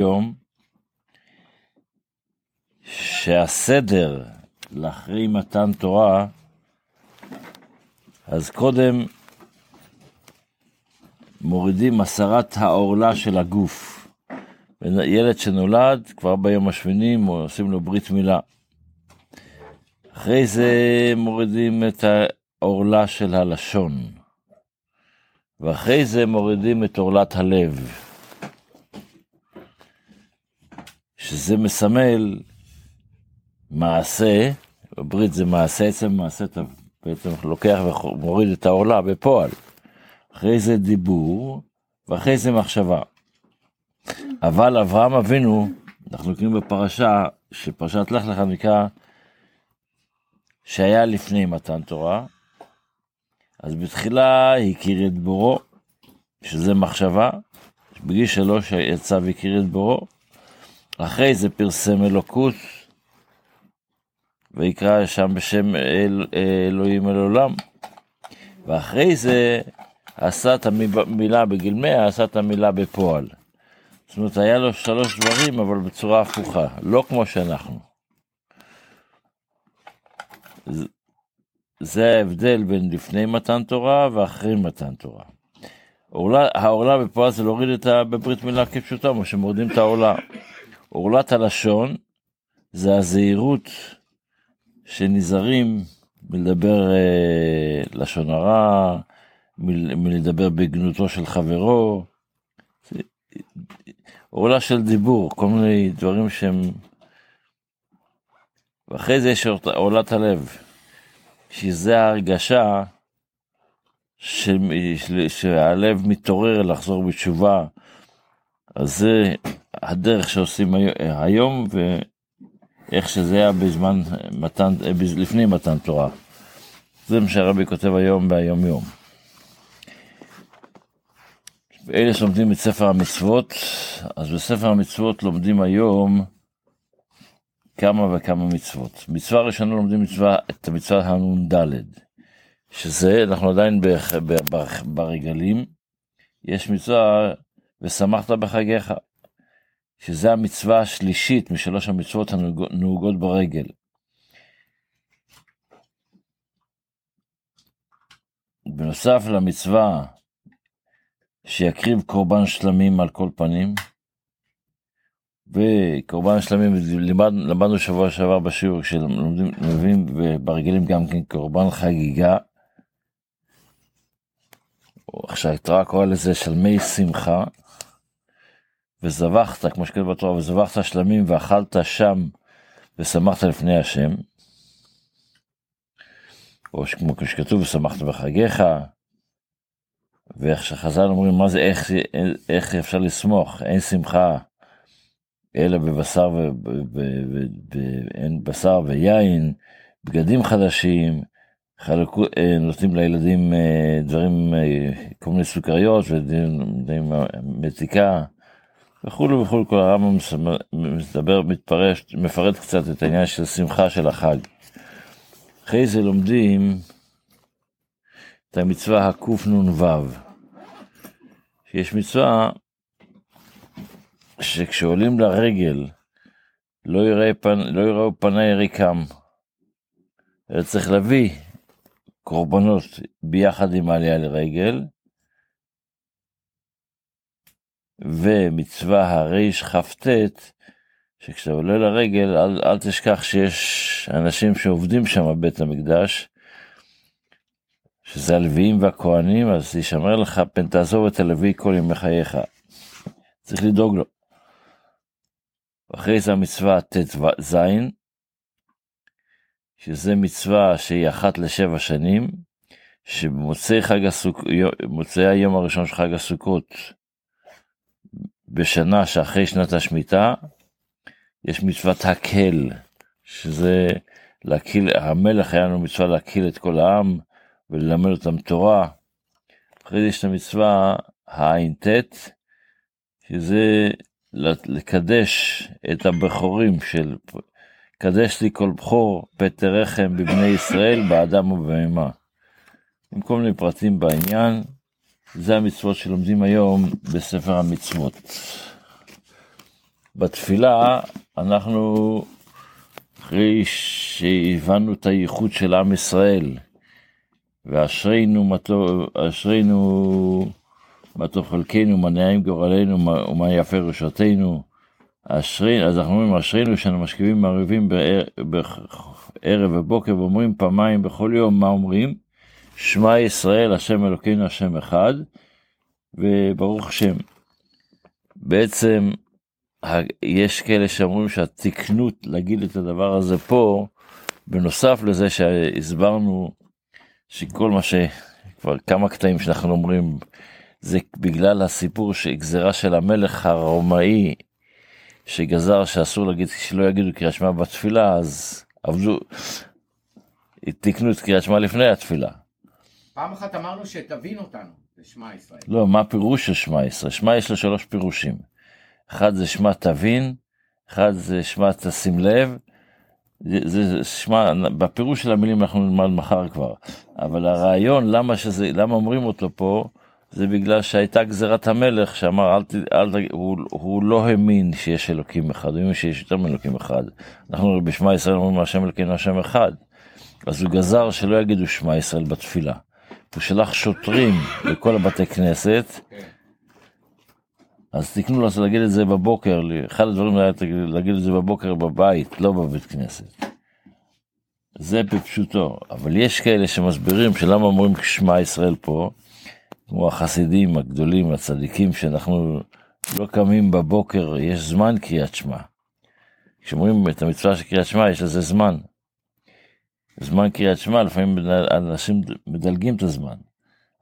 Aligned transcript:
היום 0.00 0.34
שהסדר 2.82 4.24
לאחרי 4.72 5.26
מתן 5.26 5.72
תורה, 5.72 6.26
אז 8.26 8.50
קודם 8.50 9.04
מורידים 11.40 12.00
הסרת 12.00 12.56
העורלה 12.56 13.16
של 13.16 13.38
הגוף. 13.38 14.08
ילד 15.04 15.38
שנולד, 15.38 16.12
כבר 16.16 16.36
ביום 16.36 16.68
השמיני 16.68 17.16
עושים 17.28 17.70
לו 17.70 17.80
ברית 17.80 18.10
מילה. 18.10 18.40
אחרי 20.12 20.46
זה 20.46 20.72
מורידים 21.16 21.82
את 21.88 22.04
העורלה 22.62 23.06
של 23.06 23.34
הלשון, 23.34 23.92
ואחרי 25.60 26.04
זה 26.04 26.26
מורידים 26.26 26.84
את 26.84 26.98
עורלת 26.98 27.36
הלב. 27.36 28.09
שזה 31.20 31.56
מסמל 31.56 32.38
מעשה, 33.70 34.50
בברית 34.96 35.32
זה 35.32 35.44
מעשה, 35.44 35.84
עצם 35.84 36.12
מעשה 36.12 36.44
אתה 36.44 36.60
בעצם 37.02 37.30
לוקח 37.44 37.78
ומוריד 38.04 38.48
את 38.48 38.66
העולה 38.66 39.02
בפועל. 39.02 39.50
אחרי 40.32 40.60
זה 40.60 40.76
דיבור, 40.76 41.62
ואחרי 42.08 42.38
זה 42.38 42.52
מחשבה. 42.52 43.02
אבל 44.42 44.78
אברהם 44.78 45.12
אבינו, 45.12 45.68
אנחנו 46.12 46.34
קוראים 46.34 46.52
בפרשה, 46.52 47.24
שפרשת 47.52 48.10
לך 48.10 48.24
לך 48.26 48.38
נקרא, 48.38 48.86
שהיה 50.64 51.04
לפני 51.04 51.46
מתן 51.46 51.82
תורה, 51.82 52.26
אז 53.62 53.74
בתחילה 53.74 54.56
הכיר 54.56 55.06
את 55.06 55.18
בורו, 55.18 55.58
שזה 56.44 56.74
מחשבה, 56.74 57.30
בגיל 58.04 58.26
שלוש 58.26 58.72
יצא 58.72 59.18
והכיר 59.22 59.60
את 59.60 59.66
בורו, 59.66 60.06
אחרי 61.04 61.34
זה 61.34 61.50
פרסם 61.50 62.04
אלוקות, 62.04 62.54
ויקרא 64.54 65.06
שם 65.06 65.34
בשם 65.34 65.76
אל, 65.76 66.26
אלוהים 66.34 67.08
אל 67.08 67.16
עולם. 67.16 67.54
ואחרי 68.66 69.16
זה 69.16 69.60
עשה 70.16 70.54
את 70.54 70.66
המילה 70.66 71.46
בגיל 71.46 71.74
100, 71.74 72.06
עשה 72.06 72.24
את 72.24 72.36
המילה 72.36 72.72
בפועל. 72.72 73.28
זאת 74.08 74.18
אומרת, 74.18 74.36
היה 74.36 74.58
לו 74.58 74.72
שלוש 74.72 75.18
דברים, 75.18 75.60
אבל 75.60 75.78
בצורה 75.78 76.20
הפוכה, 76.20 76.66
לא 76.82 77.04
כמו 77.08 77.26
שאנחנו. 77.26 77.78
זה 81.80 82.16
ההבדל 82.16 82.62
בין 82.62 82.90
לפני 82.90 83.26
מתן 83.26 83.62
תורה 83.62 84.08
ואחרי 84.12 84.54
מתן 84.54 84.94
תורה. 84.94 85.24
העורלה 86.54 86.98
בפועל 86.98 87.30
זה 87.30 87.42
להוריד 87.42 87.68
את 87.68 87.86
ה... 87.86 88.04
בברית 88.04 88.44
מילה 88.44 88.66
כפשוטה, 88.66 89.08
כמו 89.08 89.24
שמורידים 89.24 89.70
את 89.70 89.78
העורלה. 89.78 90.14
עורלת 90.92 91.32
הלשון 91.32 91.96
זה 92.72 92.96
הזהירות 92.96 93.70
שנזהרים 94.84 95.84
מלדבר 96.30 96.90
אה, 96.90 97.82
לשון 97.92 98.30
הרע, 98.30 99.00
מל, 99.58 99.94
מלדבר 99.94 100.48
בגנותו 100.48 101.08
של 101.08 101.26
חברו. 101.26 102.04
עורלה 104.30 104.60
של 104.60 104.82
דיבור, 104.82 105.30
כל 105.30 105.46
מיני 105.46 105.90
דברים 105.90 106.30
שהם... 106.30 106.60
ואחרי 108.88 109.20
זה 109.20 109.30
יש 109.30 109.46
עורלת 109.46 110.12
הלב, 110.12 110.56
שזה 111.50 112.00
ההרגשה 112.00 112.84
ש... 114.18 114.48
שהלב 115.28 116.06
מתעורר 116.06 116.62
לחזור 116.62 117.04
בתשובה. 117.04 117.66
אז 118.76 118.98
זה 118.98 119.34
הדרך 119.82 120.28
שעושים 120.28 120.74
היום, 120.98 121.66
ואיך 121.70 123.08
שזה 123.08 123.36
היה 123.36 123.52
בזמן 123.52 124.02
מתן, 124.38 124.74
לפני 125.16 125.46
מתן 125.46 125.78
תורה. 125.78 126.08
זה 127.08 127.20
מה 127.20 127.28
שהרבי 127.28 127.66
כותב 127.66 127.94
היום 127.94 128.28
ביום 128.28 128.66
יום. 128.66 128.82
אלה 131.94 132.14
שלומדים 132.14 132.52
את 132.52 132.56
ספר 132.56 132.86
המצוות, 132.86 133.54
אז 134.16 134.30
בספר 134.30 134.68
המצוות 134.68 135.22
לומדים 135.22 135.60
היום 135.60 136.24
כמה 137.76 138.16
וכמה 138.16 138.44
מצוות. 138.46 139.04
מצווה 139.08 139.42
ראשונה 139.42 139.74
לומדים 139.74 140.02
מצווה, 140.02 140.36
את 140.50 140.68
המצווה 140.68 141.06
הנ"ד, 141.06 141.54
שזה, 142.70 143.22
אנחנו 143.22 143.50
עדיין 143.50 143.80
ברגלים, 144.84 145.64
יש 146.44 146.70
מצווה 146.70 147.32
ושמחת 147.82 148.30
בחגיך. 148.30 148.92
שזה 150.00 150.32
המצווה 150.32 150.80
השלישית 150.80 151.50
משלוש 151.50 151.88
המצוות 151.88 152.32
הנהוגות 152.32 153.18
ברגל. 153.18 153.64
בנוסף 158.66 159.22
למצווה 159.26 160.06
שיקריב 161.46 162.02
קורבן 162.02 162.46
שלמים 162.46 163.00
על 163.00 163.08
כל 163.08 163.30
פנים, 163.36 163.74
וקורבן 165.46 166.40
שלמים, 166.40 166.74
לימד, 166.98 167.32
למדנו 167.32 167.78
שבוע 167.78 168.10
שעבר 168.10 168.38
בשיעור 168.38 168.82
שלומדים 168.82 170.06
וברגלים 170.16 170.84
גם 170.84 171.06
כן 171.06 171.24
קורבן 171.24 171.70
חגיגה, 171.70 172.36
שהתראה 175.34 175.84
קורא 175.84 176.06
לזה 176.06 176.34
של 176.34 176.54
מי 176.54 176.78
שמחה, 176.78 177.44
וזבחת, 179.02 179.72
כמו 179.72 179.86
שכתוב 179.86 180.10
בתורה, 180.10 180.32
וזבחת 180.32 180.84
שלמים 180.84 181.24
ואכלת 181.26 181.76
שם 181.82 182.28
ושמחת 182.98 183.42
לפני 183.42 183.78
השם. 183.78 184.10
או 186.74 186.84
כמו 186.98 187.14
שכתוב, 187.24 187.60
ושמחת 187.60 188.02
בחגיך. 188.02 188.62
ואיך 190.36 190.64
שחז"ל 190.64 191.02
אומרים, 191.02 191.34
מה 191.34 191.48
זה, 191.48 191.58
איך, 191.58 191.90
איך 192.48 192.74
אפשר 192.74 192.98
לשמוח? 192.98 193.62
אין 193.62 193.80
שמחה 193.80 194.38
אלא 195.56 195.78
בבשר 195.78 196.30
ואין 196.92 198.44
בשר 198.44 198.80
ויין, 198.86 199.52
בגדים 200.04 200.42
חדשים, 200.42 201.22
חלקו, 201.80 202.24
אה, 202.38 202.58
נותנים 202.58 202.96
לילדים 202.96 203.52
אה, 203.52 204.00
דברים, 204.04 204.54
אה, 204.54 204.92
כל 205.18 205.30
מיני 205.30 205.44
סוכריות 205.44 206.04
ודברים 206.10 207.12
מתיקה. 207.42 208.24
וכולי 209.04 209.34
וכולי, 209.34 209.64
כל 209.68 209.78
הרמב"ם 209.78 210.16
מדבר, 210.72 211.42
מתפרש, 211.42 212.14
מפרט 212.14 212.56
קצת 212.56 212.82
את 212.90 213.02
העניין 213.02 213.26
של 213.26 213.44
שמחה 213.44 213.90
של 213.90 214.08
החג. 214.08 214.36
אחרי 215.64 215.86
זה 215.86 216.02
לומדים 216.02 216.78
את 218.50 218.56
המצווה 218.56 219.08
הקנ"ו, 219.08 220.06
שיש 221.70 221.94
מצווה 221.94 222.50
שכשעולים 224.40 225.20
לרגל 225.20 225.86
לא. 226.86 227.00
לא 227.72 227.80
יראו 227.80 228.12
פני 228.18 228.54
ריקם, 228.54 229.04
אלא 230.50 230.62
צריך 230.62 230.90
להביא 230.90 231.30
קורבנות 232.30 232.84
ביחד 233.22 233.74
עם 233.74 233.90
העלייה 233.90 234.18
לרגל, 234.18 234.80
ומצווה 238.00 239.10
הרכ"ט, 239.10 240.06
שכשאתה 241.18 241.50
עולה 241.50 241.78
לרגל, 241.78 242.36
אל, 242.36 242.60
אל 242.64 242.78
תשכח 242.78 243.22
שיש 243.22 244.08
אנשים 244.12 244.54
שעובדים 244.54 245.06
שם 245.06 245.20
בבית 245.20 245.60
המקדש, 245.60 246.28
שזה 248.02 248.36
הלוויים 248.36 248.82
והכהנים, 248.82 249.48
אז 249.48 249.76
יישמר 249.76 250.16
לך 250.16 250.42
פן 250.52 250.68
תעזוב 250.68 251.06
את 251.06 251.20
הלוי 251.20 251.52
כל 251.56 251.74
ימי 251.78 251.94
חייך. 251.94 252.38
צריך 253.42 253.64
לדאוג 253.64 253.96
לו. 253.96 254.04
אחרי 255.94 256.20
זה 256.20 256.32
המצווה 256.32 256.80
ט"ז, 256.80 257.56
שזה 259.84 260.14
מצווה 260.14 260.78
שהיא 260.78 261.08
אחת 261.08 261.38
לשבע 261.38 261.78
שנים, 261.78 262.28
שבמוצאי 263.04 263.82
חג 263.82 264.04
הסוכות, 264.04 264.44
מוצאי 264.88 265.26
היום 265.26 265.56
הראשון 265.56 265.86
של 265.86 265.94
חג 265.94 266.12
הסוכות, 266.12 266.74
בשנה 268.48 269.06
שאחרי 269.06 269.46
שנת 269.46 269.72
השמיטה, 269.72 270.34
יש 271.44 271.62
מצוות 271.62 272.04
הקל, 272.04 272.68
שזה 273.24 273.86
להקיל, 274.44 274.88
המלך 274.96 275.54
היה 275.54 275.64
לנו 275.64 275.80
מצווה 275.80 276.08
להקיל 276.08 276.48
את 276.48 276.58
כל 276.58 276.78
העם 276.78 277.18
וללמד 277.70 278.10
אותם 278.10 278.38
תורה. 278.38 278.88
אחרי 279.86 280.00
זה 280.00 280.06
יש 280.06 280.18
את 280.18 280.24
המצווה 280.24 280.96
הע"ט, 281.28 281.86
שזה 283.28 283.88
לקדש 284.66 285.62
את 285.92 286.06
הבכורים 286.06 286.80
של 286.80 287.16
קדש 288.02 288.42
לי 288.42 288.50
כל 288.52 288.70
בכור 288.76 289.26
פטר 289.36 289.74
רחם 289.74 290.16
בבני 290.16 290.46
ישראל 290.46 291.08
באדם 291.08 291.52
ובהמה. 291.52 292.10
עם 293.14 293.20
כל 293.20 293.40
מיני 293.40 293.54
פרטים 293.54 293.98
בעניין, 293.98 294.62
זה 295.34 295.56
המצוות 295.56 295.96
שלומדים 295.96 296.42
היום 296.42 296.90
בספר 297.12 297.58
המצוות. 297.58 298.14
בתפילה 300.16 301.00
אנחנו, 301.38 302.24
אחרי 303.20 303.64
שהבנו 303.64 304.92
את 304.92 305.06
הייחוד 305.06 305.52
של 305.52 305.74
עם 305.74 305.92
ישראל, 305.92 306.56
ואשרינו 307.66 308.44
מה 308.44 308.56
אשרינו 309.28 310.46
טוב 311.30 311.46
חלקנו, 311.48 311.96
מה 311.96 312.10
נעים 312.10 312.42
גורלנו, 312.42 312.98
ומה 313.30 313.52
יפה 313.52 313.76
רשתנו, 313.76 314.69
אשרי, 315.28 315.84
אז 315.84 315.98
אנחנו 315.98 316.12
אומרים, 316.12 316.34
אשרינו 316.34 316.76
שאנו 316.76 316.98
משכיבים 316.98 317.40
מערבים 317.40 317.88
בערב 318.38 319.72
ובוקר, 319.72 320.16
ואומרים 320.16 320.54
פעמיים 320.54 321.02
בכל 321.02 321.32
יום, 321.36 321.60
מה 321.60 321.68
אומרים? 321.68 322.14
שמע 322.76 323.18
ישראל, 323.18 323.72
השם 323.72 324.04
אלוקינו, 324.04 324.46
השם 324.46 324.76
אחד, 324.76 325.14
וברוך 326.14 326.88
השם. 326.88 327.14
בעצם, 328.36 329.10
יש 330.22 330.60
כאלה 330.60 330.88
שאומרים 330.88 331.28
שהתקנות 331.28 332.14
להגיד 332.26 332.62
את 332.62 332.76
הדבר 332.76 333.16
הזה 333.16 333.38
פה, 333.38 333.86
בנוסף 334.46 335.02
לזה 335.02 335.30
שהסברנו 335.30 336.50
שכל 337.28 337.70
מה 337.70 337.82
ש... 337.82 337.94
כבר 338.60 338.78
כמה 338.78 339.08
קטעים 339.08 339.38
שאנחנו 339.38 339.70
אומרים, 339.70 340.18
זה 340.80 340.98
בגלל 341.18 341.62
הסיפור 341.62 342.14
שגזרה 342.14 342.72
של 342.72 342.94
המלך 342.94 343.46
הרומאי 343.46 344.34
שגזר 345.26 345.84
שאסור 345.84 346.26
להגיד, 346.26 346.48
שלא 346.48 346.88
יגידו 346.88 347.08
קריאת 347.14 347.32
שמע 347.32 347.50
בתפילה, 347.50 348.14
אז 348.14 348.64
עבדו, 348.82 349.18
תקנו 350.80 351.10
את 351.10 351.20
קריאת 351.20 351.42
שמע 351.42 351.58
לפני 351.58 351.88
התפילה. 351.88 352.30
פעם 353.14 353.32
אחת 353.32 353.54
אמרנו 353.54 353.86
שתבין 353.86 354.38
אותנו, 354.38 354.70
זה 354.96 355.04
שמע 355.04 355.34
ישראל. 355.34 355.60
לא, 355.68 355.86
מה 355.86 356.00
הפירוש 356.00 356.46
של 356.46 356.54
שמע 356.54 356.86
ישראל? 356.86 357.10
שמע 357.10 357.36
יש 357.36 357.50
לו 357.50 357.56
שלוש 357.56 357.84
פירושים. 357.84 358.38
אחד 359.10 359.34
זה 359.34 359.46
שמע 359.46 359.72
תבין, 359.72 360.34
אחד 360.90 361.12
זה 361.12 361.42
שמע 361.42 361.72
תשים 361.72 362.18
לב, 362.18 362.56
זה, 363.40 363.58
זה 363.64 364.04
שמע, 364.04 364.52
בפירוש 364.78 365.22
של 365.22 365.32
המילים 365.32 365.62
אנחנו 365.62 365.80
נלמד 365.80 366.06
מחר 366.06 366.48
כבר, 366.48 366.74
אבל 367.18 367.46
הרעיון 367.46 368.10
למה 368.10 368.36
שזה, 368.36 368.70
למה 368.72 368.94
אומרים 368.94 369.24
אותו 369.24 369.56
פה, 369.56 369.84
זה 370.30 370.46
בגלל 370.46 370.82
שהייתה 370.82 371.24
גזירת 371.24 371.68
המלך 371.68 372.16
שאמר 372.16 372.56
אל, 372.56 372.62
אל, 372.92 373.26
הוא, 373.32 373.56
הוא 373.70 374.04
לא 374.04 374.26
האמין 374.26 374.72
שיש 374.72 375.10
אלוקים 375.10 375.50
אחד, 375.50 375.68
הוא 375.68 375.78
האמין 375.78 375.94
שיש 375.94 376.20
יותר 376.20 376.36
מאלוקים 376.36 376.76
אחד. 376.76 377.02
אנחנו 377.50 377.80
בשמע 377.84 378.14
ישראל 378.14 378.36
אומרים 378.36 378.60
השם 378.60 378.84
אלוקינו 378.84 379.14
השם 379.14 379.38
אחד. 379.38 379.72
אז 380.46 380.62
הוא 380.62 380.70
גזר 380.70 381.10
שלא 381.10 381.40
יגידו 381.40 381.66
שמע 381.66 381.96
ישראל 381.96 382.24
בתפילה. 382.24 382.74
הוא 383.34 383.40
שלח 383.40 383.72
שוטרים 383.72 384.34
לכל 384.64 384.94
הבתי 384.94 385.26
כנסת. 385.26 386.00
אז 387.92 388.14
תקנו 388.14 388.40
לו 388.40 388.48
להגיד 388.60 388.80
את 388.80 388.90
זה 388.90 389.04
בבוקר, 389.04 389.62
אחד 389.86 390.08
הדברים 390.08 390.36
היה 390.36 390.52
להגיד 390.86 391.14
את 391.14 391.22
זה 391.22 391.32
בבוקר 391.32 391.74
בבית, 391.74 392.40
לא 392.40 392.52
בבית 392.52 392.84
כנסת. 392.86 393.44
זה 394.78 395.02
בפשוטו, 395.02 395.78
אבל 395.90 396.16
יש 396.16 396.40
כאלה 396.40 396.66
שמסבירים 396.66 397.34
שלמה 397.34 397.64
אומרים 397.64 397.92
שמע 398.02 398.40
ישראל 398.40 398.74
פה, 398.80 399.10
כמו 399.90 400.08
החסידים 400.08 400.76
הגדולים, 400.76 401.32
הצדיקים, 401.32 401.92
שאנחנו 401.92 402.60
לא 403.18 403.26
קמים 403.26 403.70
בבוקר, 403.70 404.36
יש 404.38 404.60
זמן 404.60 404.94
קריאת 404.98 405.34
שמע. 405.34 405.56
כשאומרים 406.60 407.08
את 407.08 407.22
המצווה 407.22 407.56
של 407.56 407.64
קריאת 407.64 407.86
שמע, 407.86 408.10
יש 408.10 408.22
לזה 408.22 408.40
זמן. 408.40 408.78
זמן 410.20 410.50
קריאת 410.50 410.78
שמע, 410.78 411.02
לפעמים 411.02 411.38
אנשים 411.70 412.20
מדלגים 412.46 412.96
את 412.96 413.02
הזמן. 413.02 413.36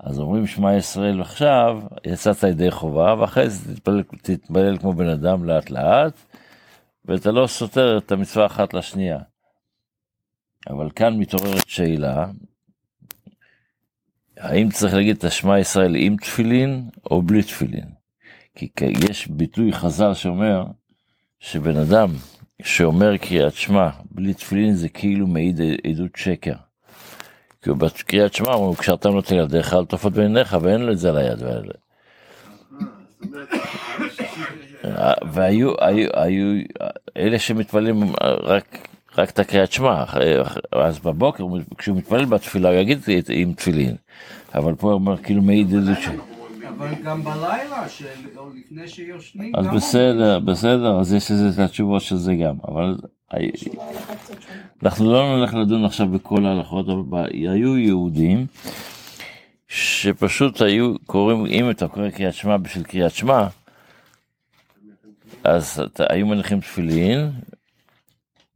אז 0.00 0.18
אומרים 0.18 0.46
שמע 0.46 0.76
ישראל 0.76 1.20
עכשיו, 1.20 1.82
יצאת 2.06 2.42
ידי 2.42 2.70
חובה, 2.70 3.14
ואחרי 3.18 3.50
זה 3.50 3.74
תתפלל, 3.74 4.02
תתפלל 4.22 4.78
כמו 4.78 4.92
בן 4.92 5.08
אדם 5.08 5.44
לאט 5.44 5.70
לאט, 5.70 6.24
ואתה 7.04 7.32
לא 7.32 7.46
סותר 7.46 7.98
את 7.98 8.12
המצווה 8.12 8.46
אחת 8.46 8.74
לשנייה. 8.74 9.18
אבל 10.70 10.90
כאן 10.90 11.18
מתעוררת 11.18 11.68
שאלה, 11.68 12.26
האם 14.38 14.70
צריך 14.70 14.94
להגיד 14.94 15.16
את 15.16 15.24
השמע 15.24 15.58
ישראל 15.58 15.94
עם 15.96 16.16
תפילין 16.16 16.88
או 17.10 17.22
בלי 17.22 17.42
תפילין? 17.42 17.84
כי 18.54 18.68
יש 19.10 19.28
ביטוי 19.28 19.72
חז"ל 19.72 20.14
שאומר 20.14 20.64
שבן 21.40 21.76
אדם 21.76 22.08
שאומר 22.62 23.16
קריאת 23.16 23.54
שמע 23.54 23.88
בלי 24.10 24.34
תפילין 24.34 24.74
זה 24.74 24.88
כאילו 24.88 25.26
מעיד 25.26 25.60
עדות 25.86 26.16
שקר. 26.16 26.54
כי 27.62 27.70
בקריאת 27.70 28.34
שמע 28.34 28.52
הוא 28.52 28.76
קשרתם 28.76 29.12
לו 29.12 29.20
את 29.20 29.30
ילדיך 29.30 29.72
על 29.72 29.84
תופעות 29.84 30.14
בעיניך 30.14 30.56
ואין 30.62 30.80
לו 30.80 30.92
את 30.92 30.98
זה 30.98 31.08
על 31.08 31.16
היד 31.16 31.42
והאלה. 31.42 31.72
והיו 35.32 35.72
היו, 35.80 36.08
היו, 36.14 36.62
אלה 37.16 37.38
שמתפללים 37.38 38.12
רק, 38.42 38.88
רק 39.16 39.30
את 39.30 39.38
הקריאת 39.38 39.72
שמע, 39.72 40.04
אז 40.72 40.98
בבוקר 40.98 41.44
כשהוא 41.78 41.96
מתפלל 41.96 42.24
בתפילה 42.24 42.68
הוא 42.68 42.76
יגיד 42.76 42.98
עם 43.28 43.52
תפילין. 43.52 43.96
אבל 44.54 44.74
פה 44.74 44.86
הוא 44.86 44.94
אומר 44.94 45.16
כאילו 45.16 45.42
מעיד 45.42 45.74
איזה 45.74 45.94
ש... 45.94 46.08
אבל 46.78 46.94
גם 47.04 47.24
בלילה, 47.24 47.86
או 48.36 48.50
לפני 48.54 48.88
שיושנים, 48.88 49.56
אז 49.56 49.66
בסדר, 49.66 50.38
בסדר, 50.38 51.00
אז 51.00 51.12
יש 51.12 51.30
לזה 51.30 51.48
את 51.48 51.58
התשובות 51.68 52.02
של 52.02 52.16
זה 52.16 52.34
גם, 52.34 52.54
אבל 52.68 52.96
אנחנו 54.82 55.12
לא 55.12 55.36
נלך 55.36 55.54
לדון 55.54 55.84
עכשיו 55.84 56.06
בכל 56.06 56.46
ההלכות, 56.46 56.88
אבל 56.88 57.28
היו 57.32 57.78
יהודים 57.78 58.46
שפשוט 59.68 60.62
היו 60.62 60.94
קוראים, 61.06 61.46
אם 61.46 61.70
אתה 61.70 61.88
קורא 61.88 62.10
קריאת 62.10 62.34
שמע 62.34 62.56
בשביל 62.56 62.84
קריאת 62.84 63.12
שמע, 63.12 63.46
אז 65.44 65.82
היו 65.98 66.26
מניחים 66.26 66.60
תפילין 66.60 67.30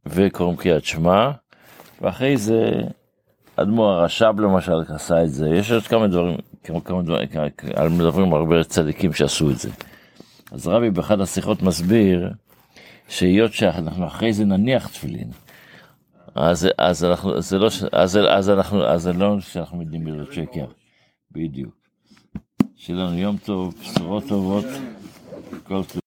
וקוראים 0.05 0.57
קריאת 0.57 0.85
שמע, 0.85 1.31
ואחרי 2.01 2.37
זה 2.37 2.71
אדמו"ר 3.55 3.89
הרש"ב 3.89 4.39
למשל 4.39 4.73
עשה 4.95 5.23
את 5.23 5.31
זה, 5.31 5.49
יש 5.49 5.71
עוד 5.71 5.83
כמה 5.83 6.07
דברים, 6.07 6.37
כמה, 6.63 6.79
כמה 6.81 7.09
דברים, 7.29 7.49
מדברים 7.97 8.33
הרבה 8.33 8.63
צדיקים 8.63 9.13
שעשו 9.13 9.51
את 9.51 9.59
זה. 9.59 9.69
אז 10.51 10.67
רבי 10.67 10.89
באחד 10.89 11.21
השיחות 11.21 11.61
מסביר 11.61 12.29
שהיות 13.07 13.53
שאנחנו 13.53 14.07
אחרי 14.07 14.33
זה 14.33 14.45
נניח 14.45 14.87
תפילין, 14.87 15.31
אז, 16.35 16.67
אז 16.77 17.05
אנחנו, 17.05 17.41
זה 17.41 17.59
לא, 17.59 17.69
אז, 17.91 18.19
אז 18.29 18.49
אנחנו, 18.49 18.85
אז 18.85 19.01
זה 19.01 19.13
לא 19.13 19.39
שאנחנו 19.39 19.77
מדברים 19.77 20.03
בזה 20.03 20.33
שקר, 20.33 20.65
בדיוק. 21.31 21.73
שיהיה 22.75 22.99
לנו 22.99 23.17
יום 23.17 23.37
טוב, 23.37 23.75
בשורות 23.81 24.23
טובות, 24.27 24.65
כל 25.63 25.83
טוב. 25.83 26.01